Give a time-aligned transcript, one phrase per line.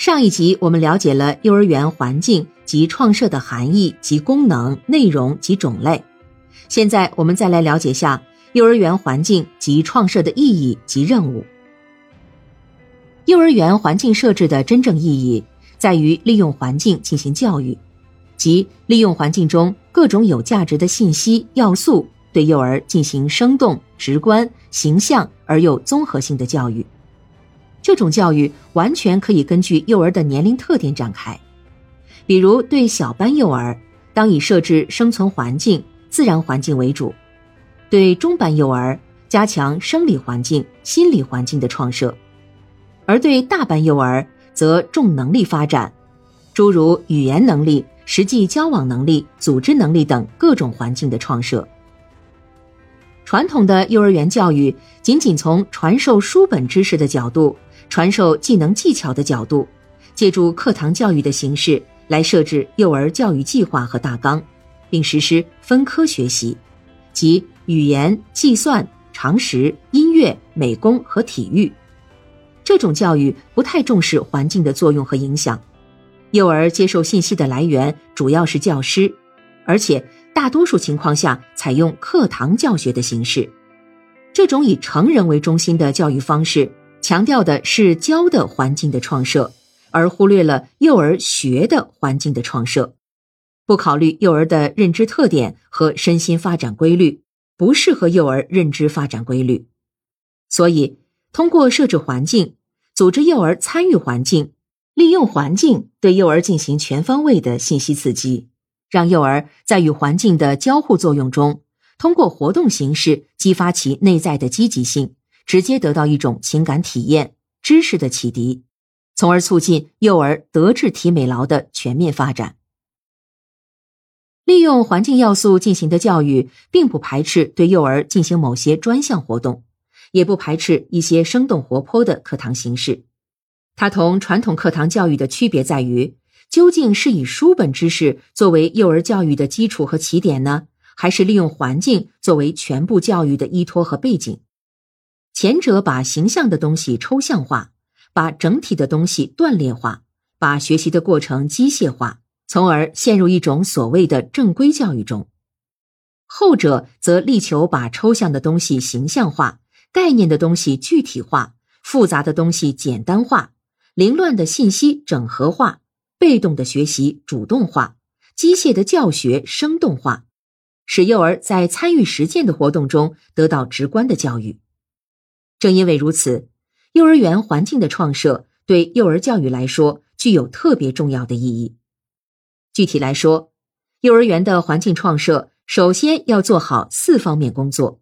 [0.00, 6.02] 上一集我们了解了幼儿园环境及创设的含义及功能、内容及种类。
[6.70, 8.22] 现在我们再来了解下
[8.54, 11.44] 幼儿园环境及创设的意义及任务。
[13.26, 15.44] 幼儿园环境设置的真正意义
[15.76, 17.76] 在于利用环境进行教育，
[18.38, 26.86] 即利用环境中各种有价值的信息要素，对幼儿进行生动、直观、形象而又综合性的教育。
[27.82, 31.38] 这种教育完全可以根据幼儿的年龄特点展开，
[32.26, 33.78] 比如对小班幼儿，
[34.12, 37.12] 当以设置生存环境、自然环境为主；
[37.88, 42.12] 对中班幼儿，加强生理环境、心理环境的创设；
[43.06, 45.90] 而对大班幼儿，则重能力发展，
[46.52, 51.66] 诸如语言能力、实际交往能力、组织能力等各种环境的创设。
[53.30, 57.56] 传统的幼儿园教育仅仅从传授书本知识的角度。
[57.88, 59.68] 传授技能技巧的角度，
[60.16, 64.42] 借助课堂教育的形式来设置幼儿教育计划和大纲，
[64.90, 66.56] 并实施分科学习，
[67.12, 71.70] 即语言、计算、常识、音乐、美工和体育。
[72.64, 75.56] 这种教育不太重视环境的作用和影响，
[76.32, 79.14] 幼儿接受信息的来源主要是教师，
[79.64, 80.04] 而且
[80.40, 83.46] 大多数情况下采用课堂教学的形式。
[84.32, 86.72] 这种以成人为中心的教育方式。
[87.02, 89.52] 强调的是教的环境的创设，
[89.90, 92.94] 而忽略了幼儿学的环境的创设，
[93.66, 97.22] 不考虑幼儿的认知特点和身心发展规律，
[97.58, 99.66] 不适合幼儿认知发展规律。
[100.48, 101.00] 所以，
[101.34, 102.54] 通过设置环境，
[102.94, 104.52] 组织幼儿参与环境，
[104.94, 108.48] 利用环境对幼儿进行全方位的信息刺激，
[108.90, 111.62] 让幼儿在与环境的交互作用中，
[111.96, 115.14] 通过活动形式激发其内在的积极性。
[115.46, 118.62] 直接得到一种情感体验、知识的启迪，
[119.16, 122.54] 从而促进幼儿德智体美劳的全面发展。
[124.44, 129.64] 利用环境要素进行的教育，并不排斥对幼儿进行某些专项活动，
[130.12, 133.02] 也不排斥一些生动活泼的课堂形式。
[133.74, 136.14] 它同传统课堂教育的区别在于，
[136.50, 140.66] 究竟是以书本知识作为幼儿教育的基础和起点呢，
[140.96, 144.40] 还是利用环境作为全部教育的依托和背景？
[145.32, 147.70] 前者把形象的东西抽象化，
[148.12, 150.02] 把整体的东西断裂化，
[150.40, 152.18] 把学习的过程机械化，
[152.48, 155.28] 从而陷入一种所谓的正规教育中；
[156.26, 159.60] 后者则力求把抽象的东西形象化，
[159.92, 163.52] 概念的东西具体化，复杂的东西简单化，
[163.94, 165.80] 凌乱的信息整合化，
[166.20, 167.96] 被动的学习主动化，
[168.36, 170.26] 机械的教学生动化，
[170.84, 174.60] 使幼儿在参与实践的活动中得到直观的教育。
[175.58, 176.50] 正因为如此，
[176.92, 181.76] 幼儿园环境的创设对幼儿教育来说具有特别重要的意义。
[182.74, 183.54] 具体来说，
[184.02, 187.99] 幼儿园的环境创设首先要做好四方面工作：